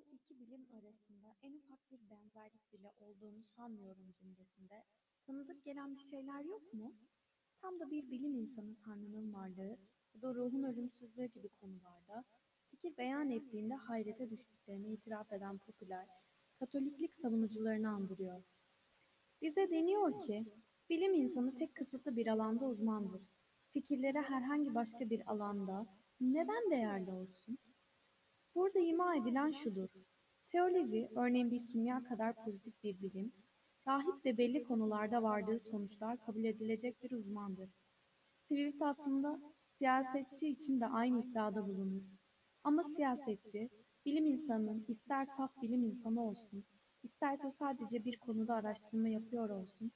[0.00, 4.84] Bu iki bilim arasında en ufak bir benzerlik bile olduğunu sanmıyorum cümlesinde
[5.26, 6.94] tanıdık gelen bir şeyler yok mu?
[7.60, 9.78] Tam da bir bilim insanı Tanrı'nın varlığı
[10.14, 12.24] ya da ruhun ölümsüzlüğü gibi konularda
[12.70, 16.06] fikir beyan ettiğinde hayrete düştüklerini itiraf eden popüler,
[16.58, 18.42] Katoliklik savunucularını andırıyor.
[19.42, 20.44] Bize deniyor ki,
[20.90, 23.22] bilim insanı tek kısıtlı bir alanda uzmandır.
[23.72, 25.86] Fikirleri herhangi başka bir alanda
[26.20, 27.58] neden değerli olsun?
[28.60, 29.88] Burada ima edilen şudur.
[30.52, 33.32] Teoloji, örneğin bir kimya kadar pozitif bir bilim,
[33.88, 37.70] rahip de belli konularda vardığı sonuçlar kabul edilecek bir uzmandır.
[38.48, 42.02] Swift aslında siyasetçi için de aynı iddiada bulunur.
[42.64, 43.70] Ama siyasetçi,
[44.06, 46.64] bilim insanının ister saf bilim insanı olsun,
[47.02, 49.92] isterse sadece bir konuda araştırma yapıyor olsun,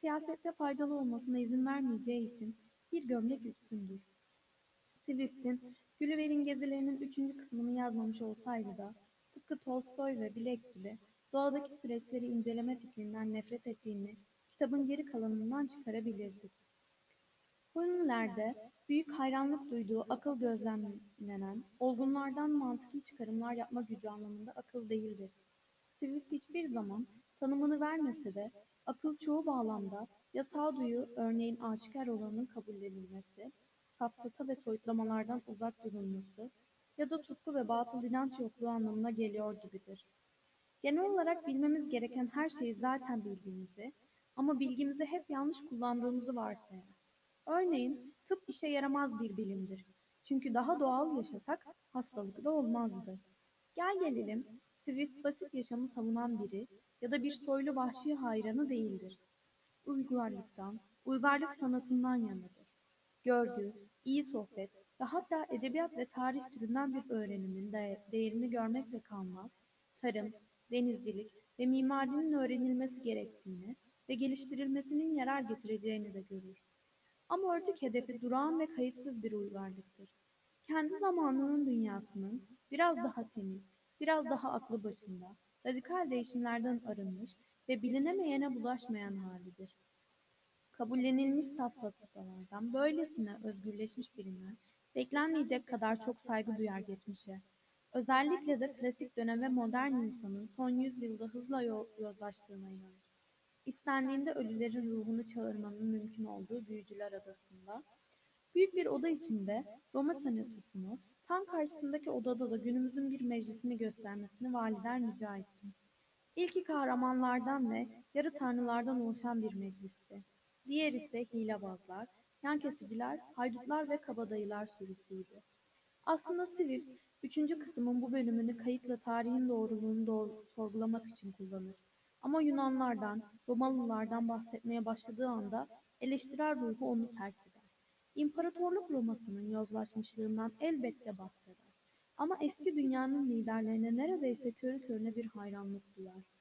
[0.00, 2.56] siyasette faydalı olmasına izin vermeyeceği için
[2.92, 4.00] bir gömlek üstündür.
[5.08, 5.60] Swift'in
[6.00, 8.94] Gulliver'in gezilerinin üçüncü kısmını yazmamış olsaydı da,
[9.34, 10.98] tıpkı Tolstoy ve Blake gibi
[11.32, 14.16] doğadaki süreçleri inceleme fikrinden nefret ettiğini
[14.52, 16.52] kitabın geri kalanından çıkarabilirdik.
[17.74, 18.54] Hunilerde
[18.88, 25.30] büyük hayranlık duyduğu akıl gözlemlenen, olgunlardan mantıki çıkarımlar yapma gücü anlamında akıl değildir.
[25.98, 27.06] Swift hiçbir zaman
[27.40, 28.50] tanımını vermese de
[28.86, 33.52] akıl çoğu bağlamda ya sağduyu örneğin aşikar olanın kabullenilmesi,
[33.98, 36.50] safsata ve soyutlamalardan uzak durulması
[36.98, 40.06] ya da tutku ve batıl inanç yokluğu anlamına geliyor gibidir.
[40.82, 43.92] Genel olarak bilmemiz gereken her şeyi zaten bildiğimizi
[44.36, 46.84] ama bilgimizi hep yanlış kullandığımızı varsayar.
[47.46, 49.86] Örneğin tıp işe yaramaz bir bilimdir.
[50.24, 53.18] Çünkü daha doğal yaşasak hastalıklı olmazdı.
[53.76, 54.46] Gel gelelim,
[54.76, 56.66] Swift basit yaşamı savunan biri
[57.00, 59.18] ya da bir soylu vahşi hayranı değildir.
[59.84, 62.68] Uygarlıktan, uygarlık sanatından yanadır.
[63.24, 63.72] Görgü,
[64.08, 64.70] iyi sohbet
[65.00, 69.50] ve hatta edebiyat ve tarih türünden bir öğrenimin de değerini görmekle kalmaz,
[70.02, 70.32] tarım,
[70.70, 73.76] denizcilik ve mimarinin öğrenilmesi gerektiğini
[74.08, 76.58] ve geliştirilmesinin yarar getireceğini de görür.
[77.28, 80.08] Ama örtük hedefi durağan ve kayıtsız bir uygarlıktır.
[80.66, 83.62] Kendi zamanının dünyasının biraz daha temiz,
[84.00, 85.36] biraz daha aklı başında,
[85.66, 87.32] radikal değişimlerden arınmış
[87.68, 89.76] ve bilinemeyene bulaşmayan halidir.
[90.78, 94.56] Kabullenilmiş safsatalardan böylesine özgürleşmiş birinden
[94.94, 97.42] beklenmeyecek kadar çok saygı duyar geçmişe.
[97.92, 101.62] Özellikle de klasik dönem ve modern insanın son yüzyılda hızla
[101.98, 103.02] yozlaştığına inanır.
[103.66, 107.82] İstendiğinde ölülerin ruhunu çağırmanın mümkün olduğu büyücüler adasında,
[108.54, 115.00] büyük bir oda içinde Roma senatosunu, tam karşısındaki odada da günümüzün bir meclisini göstermesini valiler
[115.00, 115.66] rica etti.
[116.36, 120.24] İlki kahramanlardan ve yarı tanrılardan oluşan bir meclisti.
[120.68, 122.08] Diğer ise hilebazlar,
[122.42, 125.42] yan kesiciler, haydutlar ve kabadayılar sürüsüydü.
[126.02, 126.88] Aslında Swift,
[127.22, 131.76] üçüncü kısmın bu bölümünü kayıtla tarihin doğruluğunu doğru, sorgulamak için kullanır.
[132.22, 135.68] Ama Yunanlardan, Romalılardan bahsetmeye başladığı anda
[136.00, 137.62] eleştirel ruhu onu terk eder.
[138.14, 141.68] İmparatorluk Roma'sının yozlaşmışlığından elbette bahseder.
[142.16, 146.37] Ama eski dünyanın liderlerine neredeyse körü körüne bir hayranlık duyar.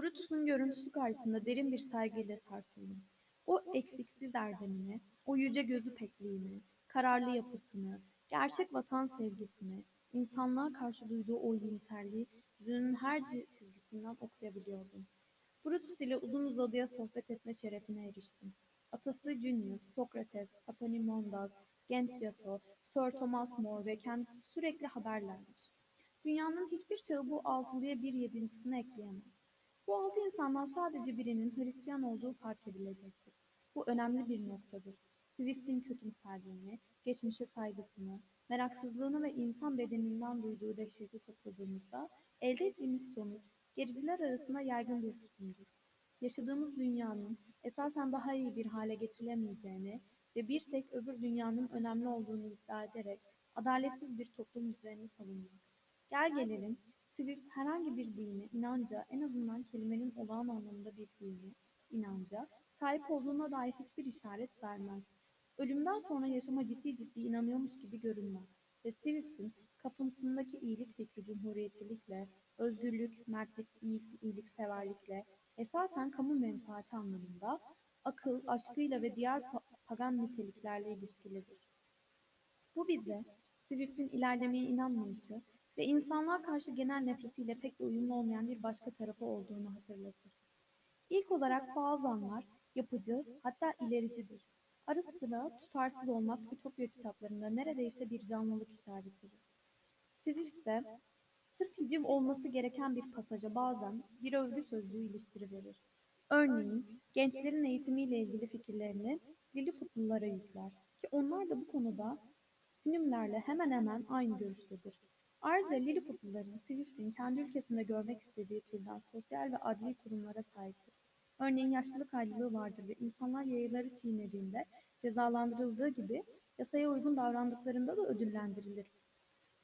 [0.00, 3.04] Brutus'un görüntüsü karşısında derin bir saygıyla sarsıldım.
[3.46, 8.00] O eksiksiz erdemini, o yüce gözü pekliğini, kararlı yapısını,
[8.30, 12.26] gerçek vatan sevgisini, insanlığa karşı duyduğu o iyimserliği
[12.58, 15.06] yüzünün her çizgisinden okuyabiliyordum.
[15.64, 18.54] Brutus ile uzun uzadıya sohbet etme şerefine eriştim.
[18.92, 21.52] Atası Junius, Sokrates, Epaminondas,
[21.88, 22.60] Gentyato,
[22.94, 25.70] Sir Thomas More ve kendisi sürekli haberlermiş.
[26.24, 29.39] Dünyanın hiçbir çağı bu altılıya bir yedincisini ekleyemez.
[29.86, 33.34] Bu altı insandan sadece birinin Hristiyan olduğu fark edilecektir.
[33.74, 34.94] Bu önemli bir noktadır.
[35.36, 42.08] Swift'in kötümserliğini, geçmişe saygısını, meraksızlığını ve insan bedeninden duyduğu dehşeti topladığımızda
[42.40, 43.42] elde ettiğimiz sonuç
[43.76, 45.66] gericiler arasında yaygın bir tutumdur.
[46.20, 50.00] Yaşadığımız dünyanın esasen daha iyi bir hale getirilemeyeceğini
[50.36, 53.20] ve bir tek öbür dünyanın önemli olduğunu iddia ederek
[53.54, 55.60] adaletsiz bir toplum üzerine savunmak.
[56.10, 56.78] Gel gelelim,
[57.20, 61.54] Swift herhangi bir dini, inanca, en azından kelimenin olağan anlamında bir dini,
[61.90, 65.04] inanca, sahip olduğuna dair hiçbir işaret vermez.
[65.58, 68.48] Ölümden sonra yaşama ciddi ciddi inanıyormuş gibi görünmez.
[68.84, 72.28] Ve Swift'in kafasındaki iyilik fikri cumhuriyetçilikle,
[72.58, 75.24] özgürlük, mertlik, iyilik, iyilikseverlikle,
[75.56, 77.60] esasen kamu menfaati anlamında,
[78.04, 79.42] akıl, aşkıyla ve diğer
[79.86, 81.68] pagan niteliklerle ilişkilidir.
[82.76, 83.24] Bu bize,
[83.68, 85.42] Swift'in ilerlemeye inanmayışı
[85.80, 90.32] ve insanlığa karşı genel nefretiyle pek de uyumlu olmayan bir başka tarafı olduğunu hatırlatır.
[91.10, 92.44] İlk olarak bazı anlar
[92.74, 94.46] yapıcı, hatta ilericidir.
[94.86, 99.40] Ara sıra tutarsız olmak Ütopya kitaplarında neredeyse bir canlılık işaretidir.
[100.12, 100.84] Swift de
[101.48, 105.76] Sırf hicim olması gereken bir pasaja bazen bir övgü sözlüğü iliştiriverir.
[106.30, 109.20] Örneğin gençlerin eğitimiyle ilgili fikirlerini
[109.56, 112.18] Lilliputlulara yükler ki onlar da bu konuda
[112.86, 114.94] Hünümlerle hemen hemen aynı görüştedir.
[115.42, 120.94] Ayrıca Lilliputluların Swift'in kendi ülkesinde görmek istediği türden sosyal ve adli kurumlara sahiptir.
[121.38, 124.64] Örneğin yaşlılık ayrılığı vardır ve insanlar yayaları çiğnediğinde
[125.02, 126.22] cezalandırıldığı gibi
[126.58, 128.86] yasaya uygun davrandıklarında da ödüllendirilir.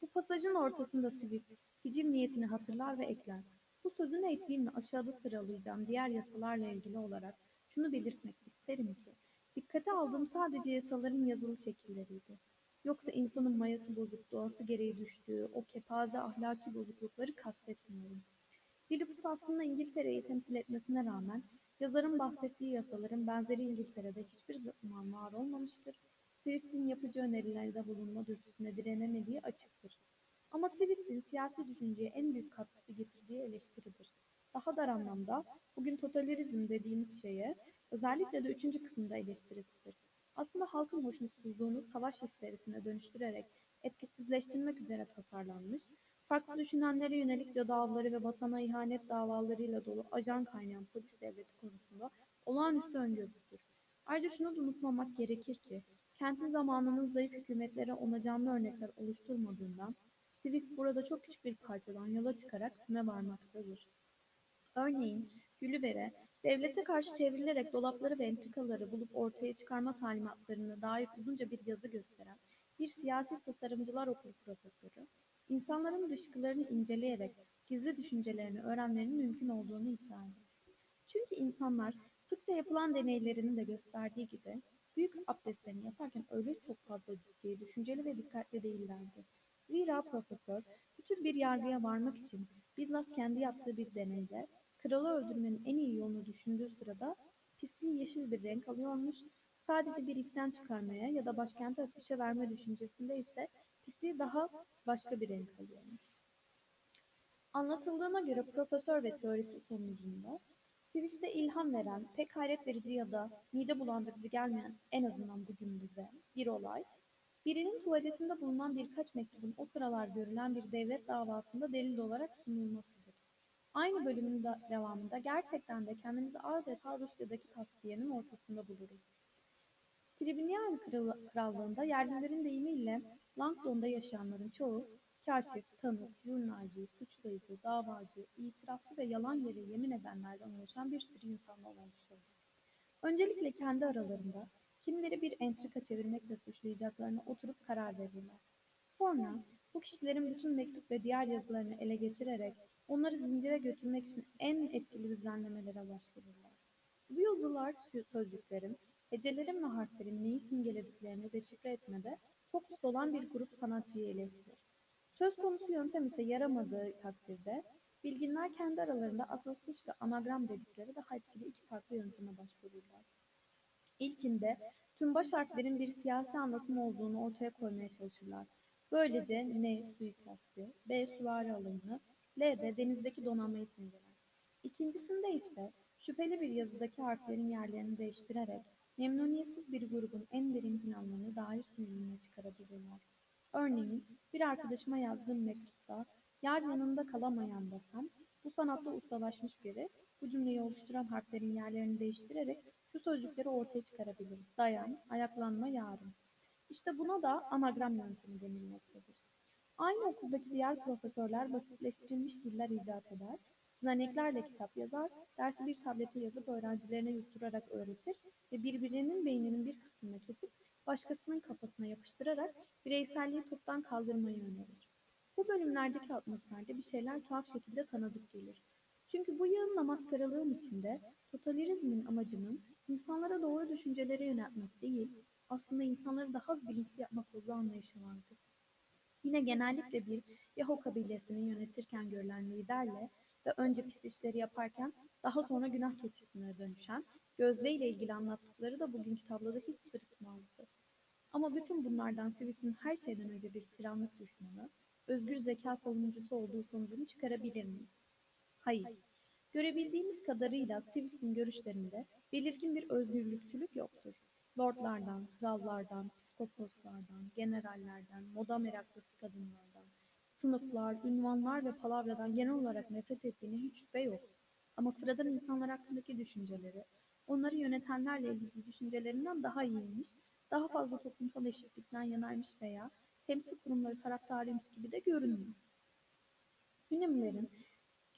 [0.03, 1.53] Bu pasajın ortasında Swift,
[1.85, 3.43] hicim niyetini hatırlar ve ekler.
[3.85, 7.35] Bu sözünü ettiğimle aşağıda sıralayacağım diğer yasalarla ilgili olarak
[7.69, 9.15] şunu belirtmek isterim ki,
[9.57, 12.39] dikkate aldığım sadece yasaların yazılı şekilleriydi.
[12.87, 18.23] Yoksa insanın mayası bozuk, doğası gereği düştüğü o kepaze ahlaki bozuklukları kastetmiyorum.
[18.93, 21.43] Lilliput aslında İngiltere'yi temsil etmesine rağmen
[21.81, 26.01] yazarın bahsettiği yasaların benzeri İngiltere'de hiçbir zaman var olmamıştır.
[26.43, 29.99] Swift'in yapıcı önerilerde bulunma dürtüsüne direnemediği açıktır.
[30.51, 34.15] Ama Swift'in siyasi düşünceye en büyük katkısı getirdiği eleştiridir.
[34.55, 35.45] Daha dar anlamda
[35.77, 37.55] bugün totalitarizm dediğimiz şeye
[37.91, 40.06] özellikle de üçüncü kısımda eleştirisidir.
[40.37, 43.47] Aslında halkın hoşnutsuzluğunu savaş histerisine dönüştürerek
[43.83, 45.83] etkisizleştirmek üzere tasarlanmış,
[46.29, 52.11] farklı düşünenlere yönelik cadı avları ve vatana ihanet davalarıyla dolu ajan kaynayan polis devleti konusunda
[52.47, 53.61] olağanüstü öngörüsüdür.
[54.07, 55.83] Ayrıca şunu da unutmamak gerekir ki,
[56.19, 59.95] kentin zamanının zayıf hükümetlere ona canlı örnekler oluşturmadığından,
[60.37, 63.89] Swift burada çok küçük bir parçadan yola çıkarak hükme varmaktadır.
[64.75, 66.13] Örneğin, Gülliver'e
[66.47, 72.39] devlete karşı çevrilerek dolapları ve entrikaları bulup ortaya çıkarma talimatlarını dair uzunca bir yazı gösteren
[72.79, 75.07] bir siyasi tasarımcılar okulu profesörü,
[75.49, 77.33] insanların dışkılarını inceleyerek
[77.69, 80.47] gizli düşüncelerini öğrenmenin mümkün olduğunu iddia eder.
[81.07, 81.95] Çünkü insanlar
[82.29, 84.63] sıkça yapılan deneylerinin de gösterdiği gibi
[84.97, 89.25] büyük abdestlerini yaparken öyle çok fazla ciddi, düşünceli ve dikkatli değillerdi.
[89.69, 90.63] Zira profesör
[90.99, 94.47] bu tür bir yargıya varmak için bizzat kendi yaptığı bir deneyde
[94.89, 97.17] kralı öldürmenin en iyi yolunu düşündüğü sırada
[97.59, 99.17] pisliği yeşil bir renk alıyormuş,
[99.67, 103.49] sadece bir isyan çıkarmaya ya da başkenti ateşe verme düşüncesinde ise
[103.85, 104.49] pisliği daha
[104.87, 106.01] başka bir renk alıyormuş.
[107.53, 110.39] Anlatıldığına göre profesör ve teorisi sonucunda
[110.93, 116.11] Swift'e ilham veren, pek hayret verici ya da mide bulandırıcı gelmeyen en azından bugün bize
[116.37, 116.85] bir olay,
[117.45, 123.06] birinin tuvaletinde bulunan birkaç mektubun o sıralar görülen bir devlet davasında delil olarak sunulmasıdır.
[123.77, 129.01] Aynı bölümün de devamında gerçekten de kendimizi adeta Rusya'daki tasfiyenin ortasında buluruz.
[130.19, 130.81] Tribünyan
[131.33, 133.01] Krallığı'nda yerlilerin deyimiyle
[133.39, 134.87] Langdon'da yaşayanların çoğu
[135.27, 141.77] kaşif, tanık, jurnalci, suçlayıcı, davacı, itirafçı ve yalan yere yemin edenlerden oluşan bir sürü insandan
[141.77, 142.21] oluşuyor.
[143.03, 144.49] Öncelikle kendi aralarında
[144.85, 148.41] kimleri bir entrika çevirmekle suçlayacaklarını oturup karar verirler.
[148.85, 149.45] Sonra
[149.75, 152.55] bu kişilerin bütün mektup ve diğer yazılarını ele geçirerek
[152.89, 156.53] onları zincire götürmek için en etkili düzenlemelere başvururlar.
[157.11, 157.75] Bu yazılar
[158.13, 158.77] sözcüklerin,
[159.11, 162.19] hecelerin ve harflerin neyi simgelediklerini deşifre etmede
[162.53, 164.55] fokus olan bir grup sanatçıyı iletir.
[165.13, 167.63] Söz konusu yöntem ise yaramadığı takdirde
[168.05, 173.03] bilginler kendi aralarında akrostiş ve anagram dedikleri daha etkili iki farklı yönteme başvururlar.
[173.99, 174.57] İlkinde
[174.99, 178.47] tüm baş harflerin bir siyasi anlatım olduğunu ortaya koymaya çalışırlar.
[178.93, 182.01] Böylece N suikastı, B süvari alımını,
[182.39, 184.17] L de denizdeki donanmayı simgeler.
[184.63, 188.63] İkincisinde ise şüpheli bir yazıdaki harflerin yerlerini değiştirerek
[188.99, 193.01] memnuniyetsiz bir grubun en derin planlarını dair sunumuna çıkarabilirler.
[193.53, 196.07] Örneğin bir arkadaşıma yazdığım mektupta
[196.43, 198.09] yar yanında kalamayan desem
[198.45, 199.89] bu sanatta ustalaşmış biri
[200.21, 202.59] bu cümleyi oluşturan harflerin yerlerini değiştirerek
[202.93, 204.39] şu sözcükleri ortaya çıkarabilir.
[204.59, 206.15] Dayan, ayaklanma, yarın.
[206.71, 209.16] İşte buna da anagram yöntemi denilmektedir.
[209.79, 213.39] Aynı okuldaki diğer profesörler basitleştirilmiş diller icat eder,
[213.83, 218.17] Zaneklerle kitap yazar, dersi bir tablete yazıp öğrencilerine yutturarak öğretir
[218.53, 220.51] ve birbirinin beyninin bir kısmını kesip
[220.87, 222.55] başkasının kafasına yapıştırarak
[222.85, 224.91] bireyselliği toptan kaldırmayı önerir.
[225.37, 228.63] Bu bölümlerdeki atmosferde bir şeyler tuhaf şekilde tanıdık gelir.
[229.09, 231.01] Çünkü bu yığınla maskaralığın içinde
[231.33, 235.09] totalitarizmin amacının insanlara doğru düşüncelere yöneltmek değil,
[235.49, 238.46] aslında insanları daha az bilinçli yapmak olduğu anlayışı vardır.
[239.27, 240.23] Yine genellikle bir
[240.57, 243.11] Yahoo kabilesini yönetirken görülen liderle
[243.47, 244.93] ve önce pis işleri yaparken
[245.23, 247.05] daha sonra günah keçisine dönüşen,
[247.39, 250.67] Gözde ile ilgili anlattıkları da bugünkü tabloda hiç sırıtmazdı.
[251.33, 254.71] Ama bütün bunlardan Swift'in her şeyden önce bir tiranlık düşmanı,
[255.07, 257.91] özgür zeka savunucusu olduğu sonucunu çıkarabilir miyiz?
[258.59, 258.89] Hayır.
[259.53, 264.15] Görebildiğimiz kadarıyla Swift'in görüşlerinde belirgin bir özgürlükçülük yoktur.
[264.59, 269.85] Lordlardan, krallardan, psikoposlardan, generallerden, moda meraklısı kadınlardan,
[270.41, 274.21] sınıflar, ünvanlar ve palavradan genel olarak nefret ettiğine hiç şüphe yok.
[274.77, 276.85] Ama sıradan insanlar hakkındaki düşünceleri,
[277.27, 280.09] onları yönetenlerle ilgili düşüncelerinden daha iyiymiş,
[280.51, 282.91] daha fazla toplumsal eşitlikten yanaymış veya
[283.27, 285.55] temsil kurumları taraftarıymış gibi de görünmüyor.
[286.91, 287.51] Hünimlerin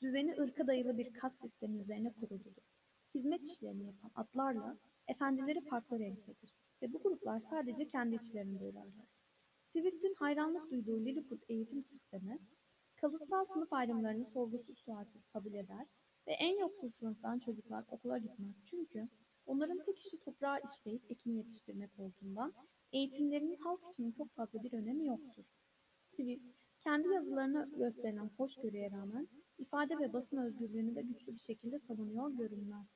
[0.02, 2.52] düzeni ırka dayalı bir kas sistemi üzerine kuruludur.
[3.14, 4.76] Hizmet işlerini yapan atlarla
[5.08, 9.06] efendileri farklı renktedir ve bu gruplar sadece kendi içlerinde urarlar.
[9.72, 12.38] Swift'in hayranlık duyduğu Lilliput eğitim sistemi,
[12.96, 15.86] kalıtsal sınıf ayrımlarını sorgusuz sualsiz kabul eder
[16.26, 19.08] ve en yoksul sınıftan çocuklar okula gitmez çünkü
[19.46, 22.54] onların tek işi toprağı işleyip ekin yetiştirmek olduğundan
[22.92, 25.44] eğitimlerinin halk için çok fazla bir önemi yoktur.
[26.04, 26.44] Swift,
[26.80, 32.86] kendi yazılarına gösterilen hoşgörüye rağmen ifade ve basın özgürlüğünü de güçlü bir şekilde savunuyor görünmez.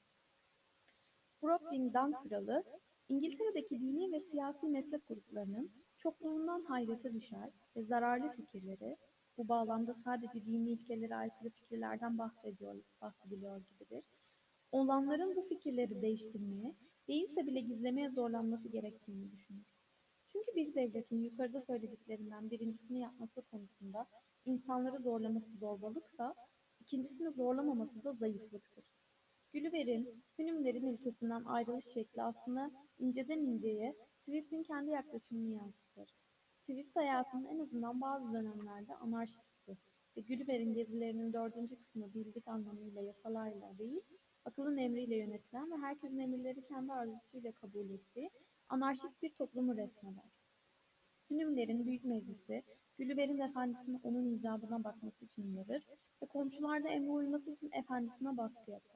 [1.43, 2.65] Brooklyn Dan Kralı,
[3.09, 8.97] İngiltere'deki dini ve siyasi meslek gruplarının çokluğundan hayrete düşer ve zararlı fikirleri,
[9.39, 14.05] bu bağlamda sadece dini ilkelere aykırı fikirlerden bahsediyor, bahsediliyor gibidir,
[14.73, 16.75] olanların bu fikirleri değiştirmeye,
[17.09, 19.67] değilse bile gizlemeye zorlanması gerektiğini düşünür.
[20.33, 24.07] Çünkü bir devletin yukarıda söylediklerinden birincisini yapması konusunda
[24.45, 26.35] insanları zorlaması zorbalıksa,
[26.81, 28.85] ikincisini zorlamaması da zayıflıktır.
[29.53, 36.15] Gülliver'in Hünümlerin ülkesinden ayrılış şekli aslında inceden inceye Swift'in kendi yaklaşımını yansıtır.
[36.67, 39.79] Swift hayatının en azından bazı dönemlerde anarşistti
[40.17, 44.01] ve Gülliver'in gezilerinin dördüncü kısmı bildik anlamıyla yasalarla değil,
[44.45, 48.31] akılın emriyle yönetilen ve herkesin emirleri kendi arzusuyla kabul ettiği
[48.69, 50.31] anarşist bir toplumu resmeder.
[51.31, 52.63] Hünümlerin Büyük Meclisi,
[52.99, 55.87] Gülliver'in efendisinin onun icabına bakması için uyarır
[56.23, 58.92] ve komşularda emre uyması için efendisine baskı yapar.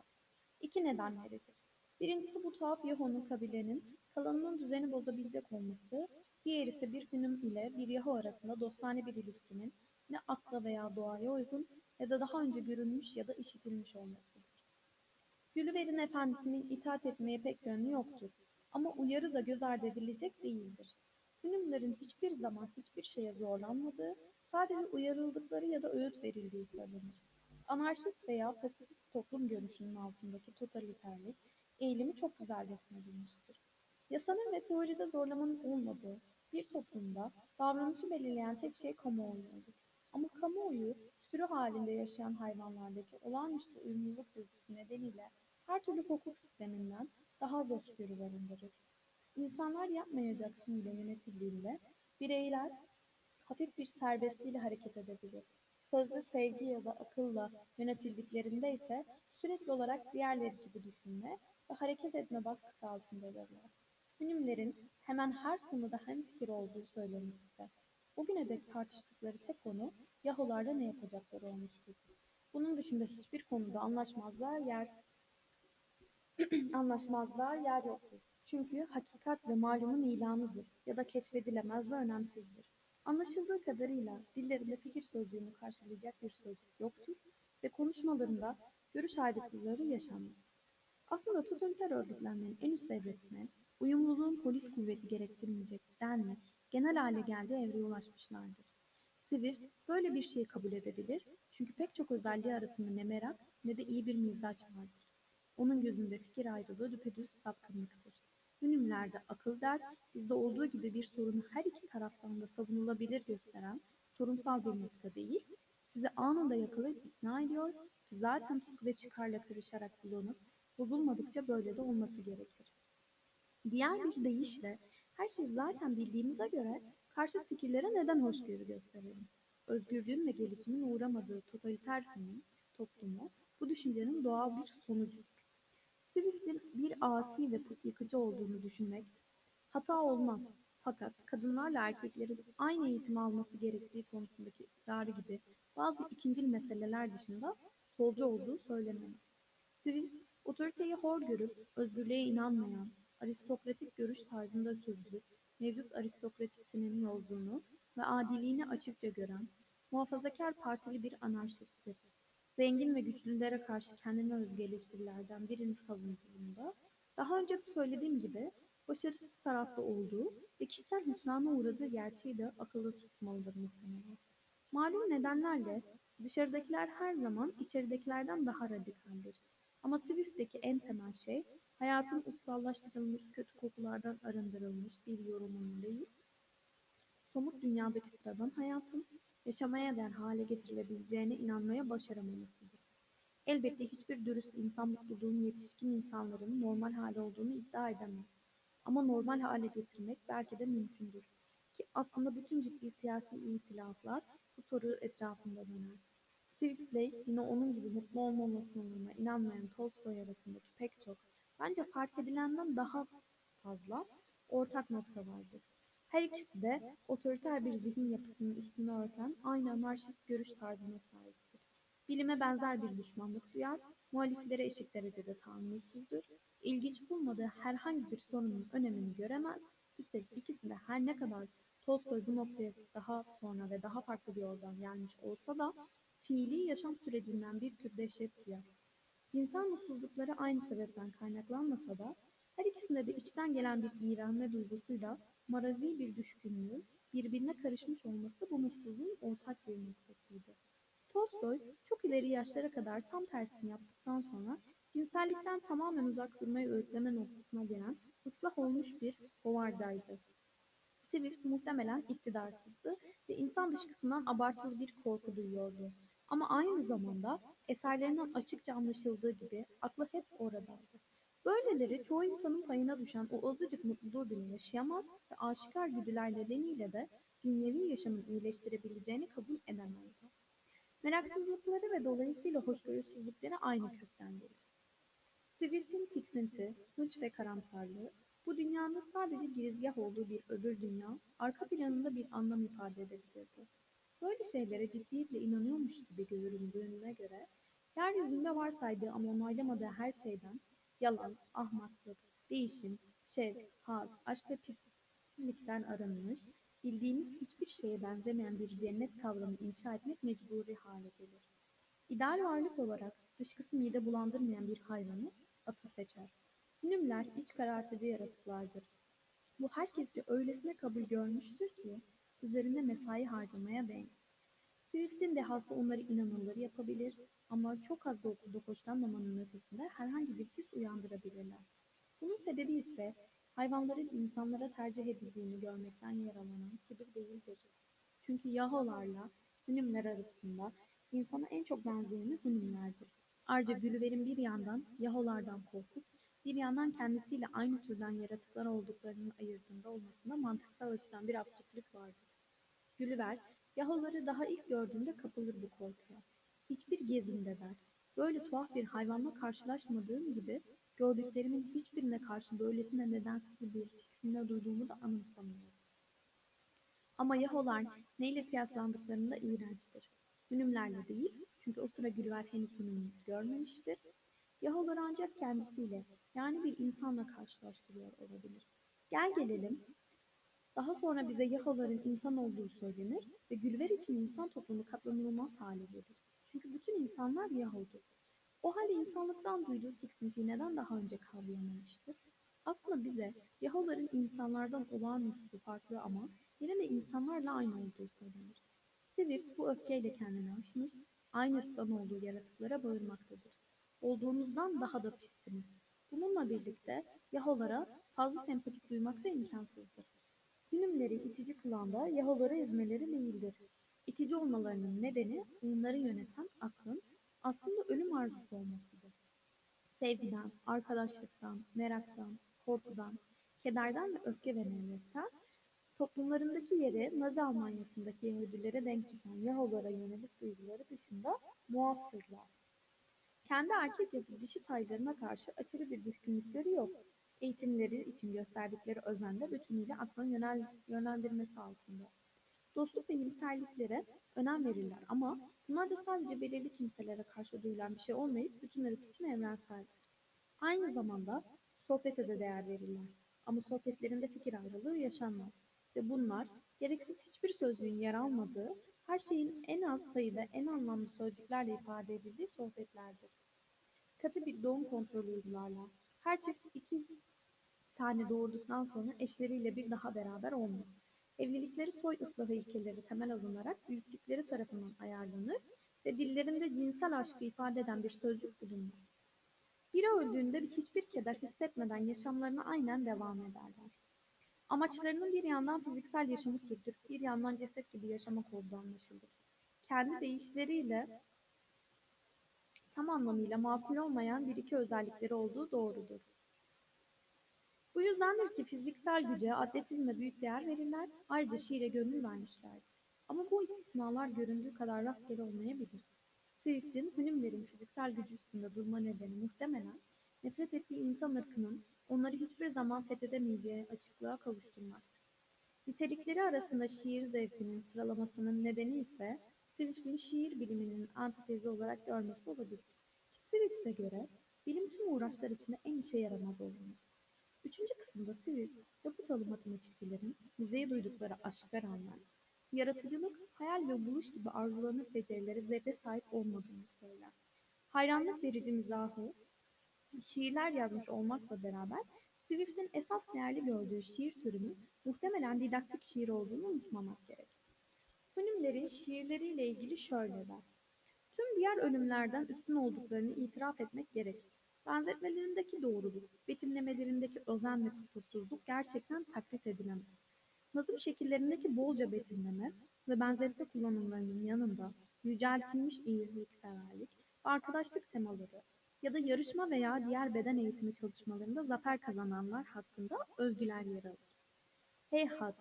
[0.67, 1.55] İki nedenleridir.
[2.01, 6.09] Birincisi bu tuhaf Yahoo'nun kabilenin kalanının düzeni bozabilecek olması,
[6.45, 9.75] diğer ise bir Hünüm ile bir Yahoo arasında dostane bir ilişkinin
[10.11, 11.69] ne akla veya doğaya uygun
[12.01, 14.67] ya da daha önce görülmüş ya da işitilmiş olmasıdır.
[15.55, 18.31] Gülliver'in efendisinin itaat etmeye pek gönlü yoktur
[18.73, 20.97] ama uyarı da göz ardı edilecek değildir.
[21.45, 24.15] Hünümlerin hiçbir zaman hiçbir şeye zorlanmadığı,
[24.53, 27.15] sadece uyarıldıkları ya da öğüt verildiği söylenir.
[27.67, 31.37] Anarşist veya pasifist toplum görüşünün altındaki totaliterlik
[31.79, 33.63] eğilimi çok güzel resmedilmiştir.
[34.11, 36.21] Yasanın ve teoride zorlamanın olmadığı
[36.53, 39.73] bir toplumda davranışı belirleyen tek şey kamuoyudur.
[40.13, 40.95] Ama kamuoyu
[41.25, 45.31] sürü halinde yaşayan hayvanlardaki olağanüstü uyumluluk duygusu nedeniyle
[45.67, 47.09] her türlü hukuk sisteminden
[47.41, 48.73] daha az hoşgörü barındırır.
[49.37, 51.79] İnsanlar yapmayacaksın ile yönetildiğinde
[52.21, 52.71] bireyler
[53.45, 55.45] hafif bir serbestliğiyle hareket edebilir.
[55.97, 61.39] Sözlü sevgi ya da akılla yönetildiklerinde ise sürekli olarak diğerleri gibi düşünme
[61.71, 63.71] ve hareket etme baskısı altındadırlar.
[64.21, 67.71] Hünimlerin hemen her konuda hemfikir olduğu söylenirse,
[68.17, 69.93] bugüne dek tartıştıkları tek konu
[70.25, 71.95] Yahularda ne yapacakları olmuştur.
[72.53, 74.89] Bunun dışında hiçbir konuda anlaşmazlığa yer
[76.75, 78.21] anlaşmazlığa yer yoktur.
[78.45, 82.76] Çünkü hakikat ve malumun ilanıdır ya da keşfedilemez ve önemsizdir.
[83.07, 87.17] Anlaşıldığı kadarıyla dillerinde fikir sözcüğünü karşılayacak bir sözcük yoktur
[87.65, 88.59] ve konuşmalarında
[88.95, 90.37] görüş ayrılıkları yaşanmaz.
[91.09, 93.49] Aslında totaliter örgütlenmenin en üst evresine
[93.81, 96.37] uyumluluğun polis kuvveti gerektirmeyecek denme
[96.71, 98.67] genel hale geldiği evreye ulaşmışlardır.
[99.21, 103.83] Swift böyle bir şeyi kabul edebilir çünkü pek çok özelliği arasında ne merak ne de
[103.83, 105.09] iyi bir mizaç vardır.
[105.57, 108.06] Onun gözünde fikir ayrılığı düpedüz sapkınlıktır.
[108.63, 109.81] Ünlülerde akıl der,
[110.15, 113.81] bizde olduğu gibi bir sorunu her iki taraftan da savunulabilir gösteren
[114.19, 115.41] sorunsal bir nokta değil,
[115.93, 120.37] sizi anında yakalayıp ikna ediyor ki zaten tutku ve çıkarla karışarak kullanıp
[120.79, 122.73] bozulmadıkça böyle de olması gerekir.
[123.71, 124.79] Diğer bir deyişle
[125.15, 129.29] her şey zaten bildiğimize göre karşı fikirlere neden hoşgörü gösterelim?
[129.67, 132.45] Özgürlüğün ve gelişimin uğramadığı totaliter hünün,
[132.77, 135.36] toplumu bu düşüncenin doğal bir sonucudur.
[136.17, 139.07] Swift'in bir asi ve put yıkıcı olduğunu düşünmek
[139.71, 140.41] hata olmaz.
[140.83, 145.41] Fakat kadınlarla erkeklerin aynı eğitim alması gerektiği konusundaki ısrarı gibi
[145.77, 147.57] bazı ikincil meseleler dışında
[147.97, 149.17] solcu olduğu söylenemez.
[149.83, 155.21] Swift, otoriteyi hor görüp özgürlüğe inanmayan, aristokratik görüş tarzında sözlü,
[155.61, 157.63] mevcut aristokratisinin yolduğunu
[157.97, 159.49] ve adiliğini açıkça gören,
[159.91, 161.97] muhafazakar partili bir anarşisttir
[162.57, 166.75] zengin ve güçlülere karşı kendine özgü eleştirilerden birini savunduğunda,
[167.17, 168.51] daha önce söylediğim gibi
[168.89, 174.19] başarısız tarafta olduğu ve kişisel hüsrana uğradığı gerçeği de akılda tutmalıdır muhtemelen.
[174.73, 175.83] Malum nedenlerle
[176.25, 179.41] dışarıdakiler her zaman içeridekilerden daha radikaldir.
[179.83, 181.45] Ama Swift'teki en temel şey,
[181.79, 186.07] hayatın ustallaştırılmış, kötü kokulardan arındırılmış bir yorumunun değil,
[187.27, 189.07] somut dünyadaki sıradan hayatın
[189.47, 192.81] yaşamaya değer hale getirilebileceğine inanmaya başaramamasıdır.
[193.47, 198.27] Elbette hiçbir dürüst insan mutluluğun yetişkin insanların normal hali olduğunu iddia edemez.
[198.85, 201.25] Ama normal hale getirmek belki de mümkündür.
[201.77, 204.23] Ki aslında bütün ciddi siyasi ihtilaflar
[204.57, 205.99] bu soru etrafında döner.
[206.51, 211.19] Swift'le yine onun gibi mutlu olma olasılığına inanmayan Tolstoy arasındaki pek çok,
[211.61, 213.07] bence fark edilenden daha
[213.63, 214.05] fazla
[214.49, 215.63] ortak nokta vardır.
[216.09, 221.61] Her ikisi de otoriter bir zihin yapısının üstünü örten aynı anarşist görüş tarzına sahiptir.
[222.09, 223.81] Bilime benzer bir düşmanlık duyar,
[224.13, 226.25] muhaliflere eşit derecede tahammülsüzdür,
[226.63, 229.63] ilginç bulmadığı herhangi bir sorunun önemini göremez,
[229.99, 231.49] üstelik ikisi de her ne kadar
[231.87, 235.73] Tolstoy bu noktaya daha sonra ve daha farklı bir yoldan gelmiş olsa da
[236.23, 238.65] fiili yaşam sürecinden bir tür dehşet duyar.
[239.33, 242.17] Cinsel mutsuzlukları aynı sebepten kaynaklanmasa da
[242.57, 246.83] her ikisinde de içten gelen bir iğrenme duygusuyla marazi bir düşkünlüğü
[247.15, 250.57] birbirine karışmış olması bu mutsuzluğun ortak bir noktasıydı.
[251.09, 254.59] Tolstoy çok ileri yaşlara kadar tam tersini yaptıktan sonra
[254.93, 260.21] cinsellikten tamamen uzak durmayı öğütleme noktasına gelen ıslah olmuş bir hovardaydı.
[261.01, 262.97] Swift muhtemelen iktidarsızdı
[263.29, 265.93] ve insan dışkısından abartılı bir korku duyuyordu.
[266.29, 271.01] Ama aynı zamanda eserlerinden açıkça anlaşıldığı gibi aklı hep oradaydı.
[271.47, 277.09] Böyleleri çoğu insanın payına düşen o azıcık mutluluğu bile yaşayamaz ve aşikar güdüler nedeniyle de
[277.45, 280.31] dünyevi yaşamın iyileştirebileceğini kabul edemezdi.
[281.03, 284.57] Meraksızlıkları ve dolayısıyla hoşgörüsüzlükleri aynı kökten gelir.
[285.59, 288.11] Swift'in tiksinti, hınç ve karamsarlığı,
[288.47, 293.67] bu dünyanın sadece girizgah olduğu bir öbür dünya, arka planında bir anlam ifade edebilirdi.
[294.23, 297.47] Böyle şeylere ciddiyetle inanıyormuş gibi göründüğüne göre,
[297.97, 300.61] yeryüzünde varsaydığı ama onaylamadığı her şeyden,
[301.01, 302.19] yalan, ahmaklık,
[302.51, 302.99] değişim,
[303.29, 306.41] şevk, haz, aşk ve pislikten arınmış,
[306.85, 311.43] bildiğimiz hiçbir şeye benzemeyen bir cennet kavramı inşa etmek mecburi hale gelir.
[312.09, 315.33] İdeal varlık olarak dışkısı mide bulandırmayan bir hayvanı
[315.67, 316.31] atı seçer.
[316.83, 318.85] Hünümler iç karartıcı yaratıklardır.
[319.59, 322.01] Bu herkesce öylesine kabul görmüştür ki
[322.43, 324.27] üzerinde mesai harcamaya değmez.
[324.91, 330.73] Swift'in dehası onları inanılır yapabilir ama çok az da okulda hoşlanmamanın ötesinde herhangi bir his
[330.73, 331.61] uyandırabilirler.
[332.21, 333.15] Bunun sebebi ise
[333.55, 337.59] hayvanların insanlara tercih edildiğini görmekten yaralanan kibir değildir.
[338.77, 339.31] Çünkü Yaholarla
[339.69, 340.73] Hünümler arasında
[341.13, 343.09] insana en çok benzeyeni Hünümlerdir.
[343.47, 346.05] Ayrıca Gülüver'in bir yandan Yaholardan korkup
[346.45, 352.29] bir yandan kendisiyle aynı türden yaratıklar olduklarını ayırdığında olmasında mantıksal açıdan bir absürtlük vardır.
[352.99, 353.39] Gülüver,
[353.77, 356.23] Yahoları daha ilk gördüğünde kapılır bu korkuya.
[356.71, 357.77] Hiçbir gezimde der.
[358.17, 360.63] Böyle tuhaf bir hayvanla karşılaşmadığım gibi
[360.97, 365.76] gördüklerimin hiçbirine karşı böylesine nedensiz bir tiksinme duyduğumu da anımsamıyorum.
[367.19, 367.85] Ama Yaholar
[368.19, 370.11] neyle kıyaslandıklarında iğrençtir.
[370.51, 373.99] Hünümlerle değil, çünkü o sıra Gülüver henüz hünüm görmemiştir.
[374.63, 378.69] Yaholar ancak kendisiyle, yani bir insanla karşılaştırıyor olabilir.
[379.11, 379.85] Gel gelelim,
[380.77, 386.17] daha sonra bize Yahoların insan olduğu söylenir ve Gülver için insan toplumu katlanılmaz hale gelir.
[386.53, 388.01] Çünkü bütün insanlar Yahudur.
[388.63, 392.17] O halde insanlıktan duyduğu tiksintiyi neden daha önce kavrayamamıştır?
[392.65, 396.29] Aslında bize Yahoların insanlardan olağanüstü farklı ama
[396.61, 398.65] yine de insanlarla aynı olduğu söylenir.
[399.15, 400.95] Swift bu öfkeyle kendini aşmış,
[401.33, 403.53] aynı ırktan olduğu yaratıklara bağırmaktadır.
[404.01, 405.65] Olduğunuzdan daha da pistiniz.
[406.11, 410.07] Bununla birlikte Yaholara fazla sempatik duymak da imkansızdır.
[410.73, 413.57] Hünümleri itici kılan da Yaholara ezmeleri değildir.
[414.07, 417.03] İtici olmalarının nedeni onları yöneten aklın
[417.43, 419.13] aslında ölüm arzusu olmasıdır.
[419.99, 423.19] Sevgiden, arkadaşlıktan, meraktan, korkudan,
[423.63, 425.31] kederden ve öfke ve nefretten
[425.99, 432.49] toplumlarındaki yeri Nazi Almanyası'ndaki Yahudilere denk düşen Yaholara yönelik duyguları dışında muaftırlar.
[433.49, 436.91] Kendi erkek ya dişi taylarına karşı aşırı bir düşkünlükleri yok.
[437.41, 442.05] Eğitimleri için gösterdikleri özende bütünüyle aklın yönel, yönlendirmesi altında.
[442.77, 444.05] Dostluk ve iyimserliklere
[444.35, 449.09] önem verirler ama bunlar da sadece belirli kimselere karşı duyulan bir şey olmayıp bütün ırk
[449.09, 449.97] için evrenseldir.
[450.61, 451.43] Aynı zamanda
[451.87, 453.07] sohbete de değer verirler
[453.47, 455.53] ama sohbetlerinde fikir ayrılığı yaşanmaz
[455.97, 456.49] ve bunlar
[456.81, 458.75] gereksiz hiçbir sözcüğün yer almadığı,
[459.07, 463.31] her şeyin en az sayıda en anlamlı sözcüklerle ifade edildiği sohbetlerdir.
[464.23, 465.91] Katı bir doğum kontrolü uygularlar.
[466.21, 467.07] Her çift iki
[467.95, 470.97] tane doğurduktan sonra eşleriyle bir daha beraber olmaz.
[471.39, 475.63] Evlilikleri soy ıslahı ilkeleri temel alınarak büyüklükleri tarafından ayarlanır
[476.07, 479.07] ve dillerinde cinsel aşkı ifade eden bir sözcük bulunmaz.
[479.95, 483.86] Biri öldüğünde hiçbir keder hissetmeden yaşamlarına aynen devam ederler.
[484.69, 489.27] Amaçlarının bir yandan fiziksel yaşamı sürdürüp bir yandan ceset gibi yaşamak olduğu anlaşıldı.
[489.89, 491.07] Kendi deyişleriyle
[492.95, 496.21] tam anlamıyla makul olmayan bir iki özellikleri olduğu doğrudur.
[497.95, 502.97] Bu yüzdendir ki fiziksel güce, atletizme büyük değer verirler, ayrıca şiire gönül vermişlerdir.
[503.29, 506.01] Ama bu istisnalar göründüğü kadar rastgele olmayabilir.
[506.63, 510.01] Swift'in Hünümlerin fiziksel gücü üstünde durma nedeni muhtemelen
[510.43, 515.23] nefret ettiği insan ırkının onları hiçbir zaman fethedemeyeceği açıklığa kavuşturmaktır.
[515.87, 519.41] Nitelikleri arasında şiir zevkinin sıralamasının nedeni ise
[519.77, 522.85] Swift'in şiir biliminin antitezi olarak görmesi olabilir.
[523.51, 524.29] Swift'e göre
[524.67, 526.95] bilim tüm uğraşlar içinde en işe yaramaz olanı.
[527.65, 532.21] Üçüncü kısımda Swift, Laputalı matematikçilerin müzeye duydukları aşka rağmen
[532.73, 537.33] yaratıcılık, hayal ve buluş gibi arzulanır becerilere zerre sahip olmadığını söyler.
[537.89, 539.35] Hayranlık verici mizahı,
[540.23, 542.01] şiirler yazmış olmakla beraber
[542.49, 547.49] Swift'in esas değerli gördüğü şiir türünün muhtemelen didaktik şiir olduğunu unutmamak gerek.
[548.37, 550.63] Hünümlerin şiirleriyle ilgili şöyle der.
[551.37, 554.53] Tüm diğer ölümlerden üstün olduklarını itiraf etmek gerekir.
[554.87, 560.07] Benzetmelerindeki doğruluk, betimlemelerindeki özen ve kusursuzluk gerçekten taklit edilemez.
[560.75, 562.73] Nazım şekillerindeki bolca betimleme
[563.09, 568.63] ve benzetme kullanımlarının yanında yüceltilmiş iyilikseverlik ve arkadaşlık temaları
[569.03, 574.19] ya da yarışma veya diğer beden eğitimi çalışmalarında zafer kazananlar hakkında övgüler yer alır.
[575.11, 575.57] Heyhat,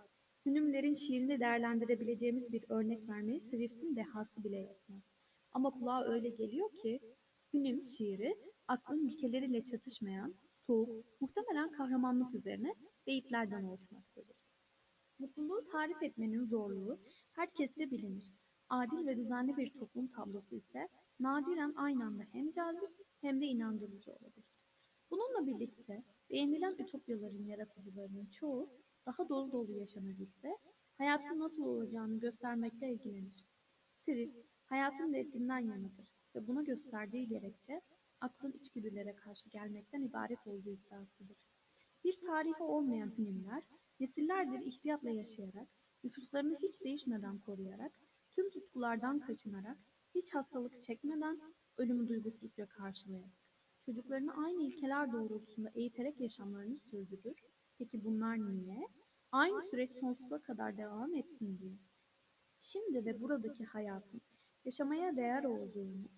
[0.45, 5.03] Hünümlerin şiirini değerlendirebileceğimiz bir örnek vermeye Swift'in dehası bile yetmez.
[5.51, 6.99] Ama kulağa öyle geliyor ki
[7.53, 8.35] Hünüm şiiri
[8.67, 12.75] aklın ilkeleriyle çatışmayan, soğuk, muhtemelen kahramanlık üzerine
[13.07, 14.35] beyitlerden oluşmaktadır.
[15.19, 16.99] Mutluluğu tarif etmenin zorluğu
[17.35, 18.33] herkesçe bilinir.
[18.69, 20.87] Adil ve düzenli bir toplum tablosu ise
[21.19, 22.89] nadiren aynı anda hem cazip
[23.25, 24.45] hem de inandırıcı olabilir.
[25.11, 28.69] Bununla birlikte beğenilen ütopyaların yaratıcılarının çoğu
[29.05, 30.57] daha dolu dolu yaşanabilse
[30.97, 33.45] hayatın nasıl olacağını göstermekle ilgilenir.
[33.99, 37.81] Swift, hayatın reddinden yanıdır ve buna gösterdiği gerekçe
[38.21, 41.37] aklın içgüdülere karşı gelmekten ibaret olduğu iddiasıdır.
[42.03, 43.63] Bir tarihi olmayan hünümler,
[43.99, 45.67] nesillerdir ihtiyatla yaşayarak,
[46.03, 47.91] nüfuslarını hiç değişmeden koruyarak,
[48.35, 49.77] tüm tutkulardan kaçınarak,
[50.15, 51.41] hiç hastalık çekmeden,
[51.77, 53.31] ölümü duygusuzca karşılayarak,
[53.85, 57.35] çocuklarını aynı ilkeler doğrultusunda eğiterek yaşamlarını sürdürür.
[57.77, 58.87] Peki bunlar niye?
[59.31, 61.77] Aynı süreç sonsuza kadar devam etsin diye.
[62.59, 64.21] Şimdi ve buradaki hayatın
[64.65, 66.09] yaşamaya değer olduğunu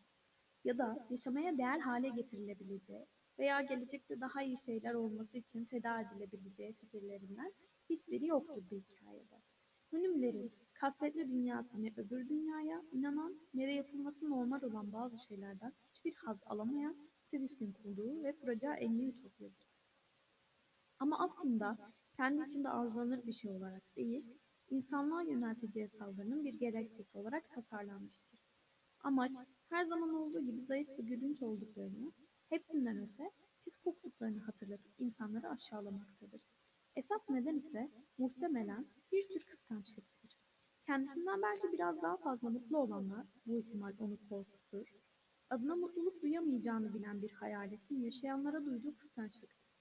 [0.64, 3.06] ya da yaşamaya değer hale getirilebileceği
[3.40, 7.54] veya gelecekte daha iyi şeyler olması için feda edilebileceği fikirlerinden
[7.90, 9.42] hiçbiri yoktur bu hikayede.
[9.92, 16.38] Hünümlerin kasvetli dünyası ne öbür dünyaya inanan ne yapılması normal olan bazı şeylerden hiçbir haz
[16.46, 16.98] alamayan
[17.30, 19.68] Swift'in kurduğu ve kuracağı en iyi ütopyadır.
[21.00, 24.26] Ama aslında kendi içinde arzulanır bir şey olarak değil,
[24.70, 28.40] insanlığa yönelteceği saldırının bir gerekçesi olarak tasarlanmıştır.
[29.00, 29.32] Amaç
[29.70, 32.12] her zaman olduğu gibi zayıf ve gülünç olduklarını,
[32.50, 33.32] hepsinden öte
[33.64, 36.48] pis koktuklarını hatırlatıp insanları aşağılamaktadır.
[36.96, 40.17] Esas neden ise muhtemelen bir tür kıskançlıktır.
[40.88, 44.88] Kendisinden belki biraz daha fazla mutlu olanlar, bu ihtimal onu korkutur,
[45.50, 49.74] adına mutluluk duyamayacağını bilen bir hayaletin yaşayanlara duyduğu kıskançlıktır.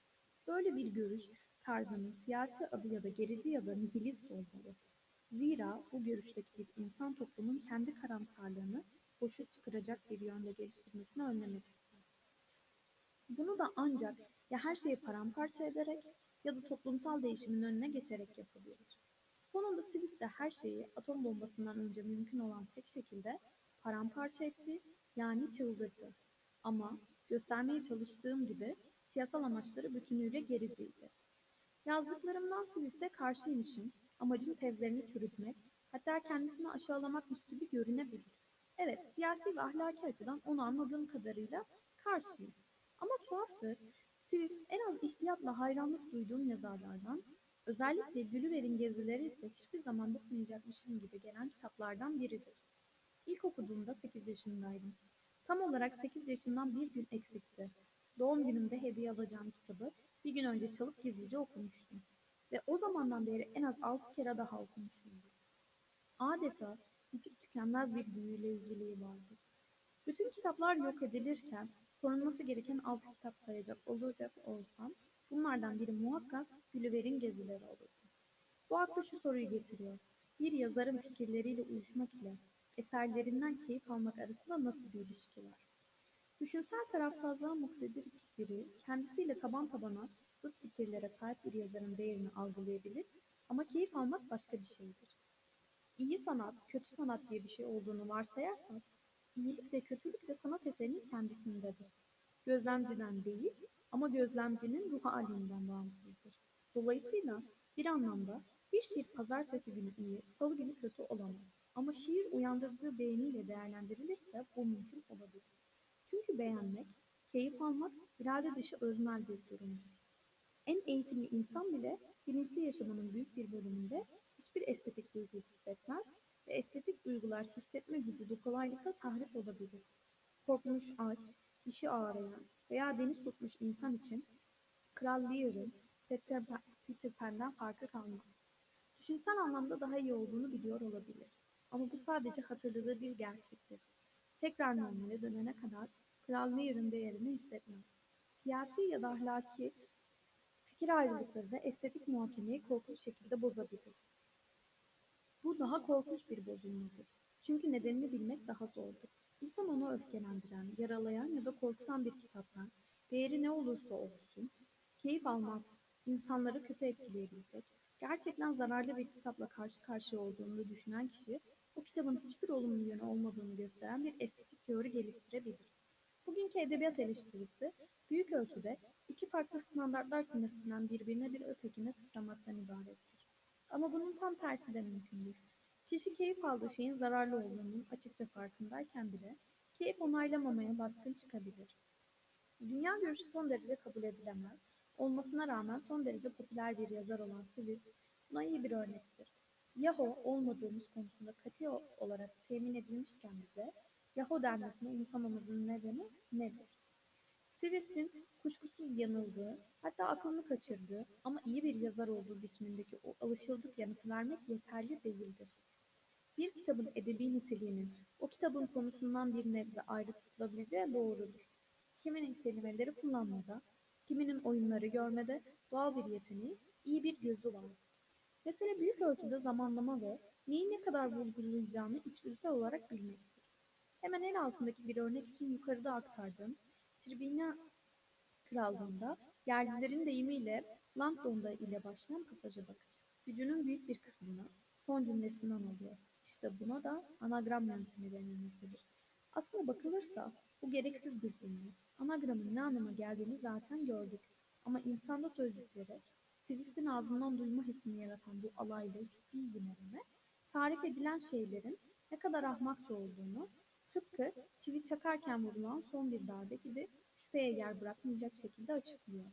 [0.47, 1.23] Böyle bir görüş,
[1.65, 4.75] tarzının siyasi adı ya da gerici ya da nihilist olmalı.
[5.31, 8.83] Zira bu görüşteki bir insan toplumun kendi karamsarlığını
[9.21, 11.99] boşa çıkaracak bir yönde geliştirmesini önlemek ister.
[13.29, 14.17] Bunu da ancak
[14.49, 16.03] ya her şeyi paramparça ederek
[16.43, 18.96] ya da toplumsal değişimin önüne geçerek yapabilir.
[19.57, 23.39] Sonunda Swift de her şeyi atom bombasından önce mümkün olan tek şekilde
[23.81, 24.81] paramparça etti,
[25.15, 26.15] yani çıldırdı.
[26.63, 28.75] Ama göstermeye çalıştığım gibi
[29.13, 31.09] siyasal amaçları bütünüyle gericiydi.
[31.85, 35.57] Yazdıklarımdan Swift'e karşıymışım, amacım tezlerini çürütmek,
[35.91, 38.31] hatta kendisini aşağılamakmış gibi görünebilir.
[38.77, 41.65] Evet, siyasi ve ahlaki açıdan onu anladığım kadarıyla
[42.03, 42.53] karşıyım.
[42.97, 43.77] Ama tuhaftır,
[44.19, 47.23] Swift en az ihtiyatla hayranlık duyduğum yazarlardan,
[47.67, 52.55] özellikle Gülüver'in gezileri ise hiçbir zaman bıkmayacakmışım gibi gelen kitaplardan biridir.
[53.25, 54.95] İlk okuduğumda 8 yaşındaydım.
[55.43, 57.71] Tam olarak 8 yaşından bir gün eksikti.
[58.19, 59.91] Doğum günümde hediye alacağım kitabı
[60.25, 62.01] bir gün önce çalıp gizlice okumuştum.
[62.51, 65.31] Ve o zamandan beri en az 6 kere daha okumuşumdur.
[66.19, 66.77] Adeta
[67.13, 69.37] bitip tükenmez bir büyüleyiciliği vardır.
[70.07, 71.69] Bütün kitaplar yok edilirken
[72.01, 74.93] korunması gereken 6 kitap sayacak olacak olsam
[75.31, 78.07] bunlardan biri muhakkak Gülüver'in gezileri olurdu.
[78.69, 79.99] Bu akla şu soruyu getiriyor.
[80.39, 82.37] Bir yazarın fikirleriyle uyuşmak ile
[82.77, 85.59] eserlerinden keyif almak arasında nasıl bir ilişki var?
[86.41, 88.05] Düşünsel tarafsızlığa muktedir
[88.37, 90.09] biri kendisiyle taban tabana
[90.41, 93.05] zıt fikirlere sahip bir yazarın değerini algılayabilir
[93.49, 95.17] ama keyif almak başka bir şeydir.
[95.97, 98.83] İyi sanat, kötü sanat diye bir şey olduğunu varsayarsak,
[99.35, 101.87] iyilik de kötülük de sanat eserinin kendisindedir.
[102.45, 103.53] Gözlemciden değil
[103.91, 106.39] ama gözlemcinin ruh halinden bağımsızdır.
[106.75, 107.43] Dolayısıyla
[107.77, 111.41] bir anlamda bir şiir pazartesi günü iyi, salı günü kötü olamaz.
[111.75, 115.43] Ama şiir uyandırdığı beğeniyle değerlendirilirse bu mümkün olabilir.
[116.09, 116.87] Çünkü beğenmek,
[117.31, 119.97] keyif almak irade dışı öznel bir durumdur.
[120.65, 124.05] En eğitimli insan bile bilinçli yaşamının büyük bir bölümünde
[124.37, 126.05] hiçbir estetik duygu hissetmez
[126.47, 129.81] ve estetik duygular hissetme gücü de kolaylıkla tahrip olabilir.
[130.45, 131.19] Korkmuş aç,
[131.65, 134.25] dişi ağrıyan veya deniz tutmuş insan için
[134.93, 135.73] Kral Lear'ın
[136.09, 138.25] Peter, Pa- Peter Pan'den farkı kalmaz.
[138.99, 141.27] Düşünsel anlamda daha iyi olduğunu biliyor olabilir.
[141.71, 143.79] Ama bu sadece hatırladığı bir gerçektir.
[144.41, 145.87] Tekrar normale dönene kadar
[146.21, 147.83] Kral Lear'ın değerini hissetmez.
[148.43, 149.73] Siyasi ya da ahlaki
[150.65, 153.95] fikir ayrılıkları da estetik muhakemeyi korkunç şekilde bozabilir.
[155.43, 157.07] Bu daha korkunç bir bozulmadır.
[157.41, 159.09] Çünkü nedenini bilmek daha zordur.
[159.41, 162.71] İnsan onu öfkelendiren, yaralayan ya da korkutan bir kitaptan,
[163.11, 164.51] değeri ne olursa olsun,
[164.97, 165.65] keyif almak,
[166.05, 167.65] insanları kötü etkileyebilecek,
[168.01, 171.39] gerçekten zararlı bir kitapla karşı karşıya olduğunu düşünen kişi,
[171.75, 175.67] o kitabın hiçbir olumlu yönü olmadığını gösteren bir estetik teori geliştirebilir.
[176.27, 177.71] Bugünkü edebiyat eleştirisi,
[178.09, 183.29] büyük ölçüde iki farklı standartlar kümesinden birbirine bir ötekine sıçramaktan ibarettir.
[183.69, 185.35] Ama bunun tam tersi de mümkündür.
[185.89, 189.37] Kişi keyif aldığı şeyin zararlı olduğunun açıkça farkındayken bile
[189.77, 191.77] keyif onaylamamaya baskın çıkabilir.
[192.59, 194.59] Dünya görüşü son derece kabul edilemez,
[194.97, 197.87] olmasına rağmen son derece popüler bir yazar olan Swift
[198.29, 199.33] buna iyi bir örnektir.
[199.75, 203.71] Yaho olmadığımız konusunda katı olarak temin edilmişken bize
[204.15, 206.67] Yaho denmesine insanımızın nedeni nedir?
[207.59, 214.09] Swift'in kuşkusuz yanıldığı, hatta aklını kaçırdığı ama iyi bir yazar olduğu biçimindeki o alışıldık yanıtı
[214.09, 215.53] vermek yeterli değildir.
[216.37, 221.49] Bir kitabın edebi niteliğinin o kitabın konusundan bir nebze ayrı tutulabileceği doğrudur.
[222.03, 223.61] Kiminin kelimeleri kullanmada,
[224.07, 227.77] kiminin oyunları görmede doğal bir yeteneği, iyi bir gözü vardır.
[228.45, 233.43] Mesele büyük ölçüde zamanlama ve neyi ne kadar vurgulayacağını içgüdüsel olarak bilmektir.
[234.01, 236.57] Hemen en altındaki bir örnek için yukarıda aktardığım
[237.01, 237.57] Tribina
[238.49, 240.63] Krallığında yerlilerin deyimiyle
[240.97, 242.87] Langdon'da ile başlayan kapaca bakır.
[243.25, 244.49] Gücünün büyük bir kısmını
[244.85, 245.97] son cümlesinden alıyor.
[246.27, 248.87] İşte buna da anagram yöntemi denilmektedir.
[249.31, 251.71] Aslına bakılırsa bu gereksiz bir cümle.
[251.97, 254.21] Anagramın ne anlama geldiğini zaten gördük.
[254.65, 256.01] Ama insanda sözcükleri,
[256.47, 260.01] Swift'in ağzından duyma hissini yaratan bu alaylı ciddi yineleme,
[260.53, 261.79] tarif edilen şeylerin
[262.11, 263.49] ne kadar ahmakça olduğunu,
[263.93, 266.87] tıpkı çivi çakarken vurulan son bir darbe gibi
[267.19, 269.31] şüpheye yer bırakmayacak şekilde açıklıyor.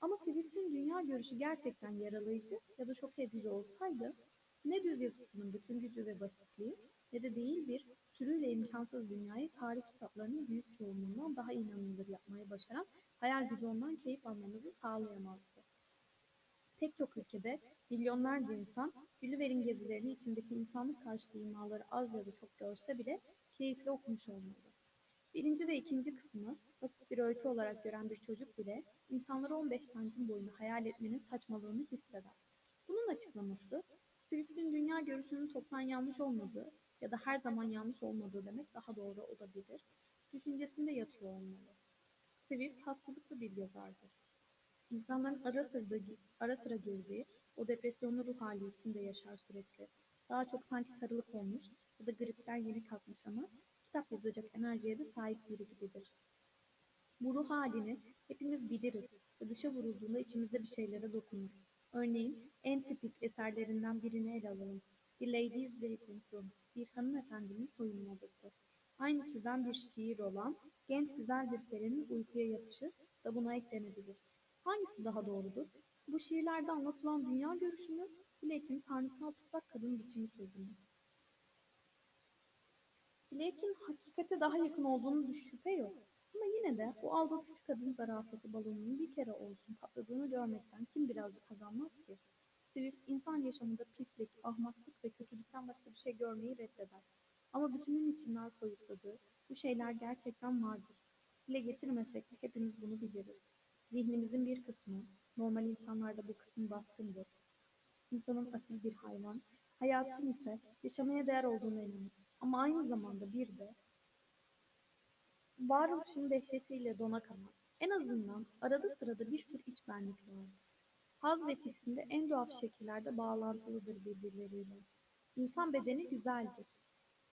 [0.00, 4.16] Ama Swift'in dünya görüşü gerçekten yaralayıcı ya da şok edici olsaydı,
[4.70, 6.76] ne düz yazısının bütün gücü ve basitliği
[7.12, 12.86] ne de değil bir türüyle imkansız dünyayı tarih kitaplarının büyük çoğunluğundan daha inanılır yapmayı başaran
[13.20, 15.64] hayal gücü ondan keyif almamızı sağlayamazdı.
[16.80, 22.58] Pek çok ülkede milyonlarca insan Gülliver'in gezilerini içindeki insanlık karşıtı imaları az ya da çok
[22.58, 23.20] görse bile
[23.54, 24.72] keyifle okumuş olmalı.
[25.34, 30.28] Birinci ve ikinci kısmı basit bir öykü olarak gören bir çocuk bile insanları 15 santim
[30.28, 32.32] boyunda hayal etmenin saçmalığını hisseder.
[32.88, 33.82] Bunun açıklaması
[34.28, 39.22] Swift'in dünya görüşünün toptan yanlış olmadığı ya da her zaman yanlış olmadığı demek daha doğru
[39.22, 39.86] olabilir.
[40.32, 41.76] Düşüncesinde yatıyor olmalı.
[42.48, 44.10] Swift hastalıklı bir yazardır.
[44.90, 46.00] İnsanların ara sıra,
[46.40, 49.88] ara sıra girdiği o depresyonlu ruh hali içinde yaşar sürekli.
[50.28, 51.66] Daha çok sanki sarılık olmuş
[51.98, 53.48] ya da gripten yeni kalkmış ama
[53.84, 56.12] kitap yazacak enerjiye de sahip biri gibidir.
[57.20, 59.10] Bu ruh halini hepimiz biliriz
[59.42, 61.67] ve dışa vurulduğunda içimizde bir şeylere dokunur.
[61.92, 64.82] Örneğin en tipik eserlerinden birini ele alalım.
[65.18, 68.52] The Ladies Dressing Room, bir hanımefendinin soyunma odası.
[68.98, 70.56] Aynı türden bir şiir olan
[70.88, 72.92] genç güzel bir perinin uykuya yatışı
[73.24, 74.16] da buna eklenebilir.
[74.64, 75.66] Hangisi daha doğrudur?
[76.08, 78.08] Bu şiirlerde anlatılan dünya görüşünü,
[78.42, 80.76] Blake'in tanrısal çıplak kadın biçimi sözü mü?
[83.32, 86.07] Blake'in hakikate daha yakın olduğunu şüphe yok.
[86.34, 91.48] Ama yine de o aldatıcı kadın zarafeti balonunun bir kere olsun patladığını görmekten kim birazcık
[91.48, 92.18] kazanmaz ki?
[92.72, 97.02] Swift insan yaşamında pislik, ahmaklık ve kötülükten başka bir şey görmeyi reddeder.
[97.52, 99.18] Ama bütünün içinden soyutladığı
[99.50, 100.96] bu şeyler gerçekten vardır.
[101.48, 103.42] Dile getirmesek de hepimiz bunu biliriz.
[103.90, 107.26] Zihnimizin bir kısmı, normal insanlarda bu kısım baskındır.
[108.10, 109.42] İnsanın asil bir hayvan,
[109.78, 112.12] hayatın ise yaşamaya değer olduğuna inanır.
[112.40, 113.74] Ama aynı zamanda bir de
[115.60, 120.46] varoluşun dehşetiyle dona kalan, En azından arada sırada bir tür içbenlik var.
[121.18, 124.80] Haz ve tiksinti en tuhaf şekillerde bağlantılıdır birbirleriyle.
[125.36, 126.66] İnsan bedeni güzeldir.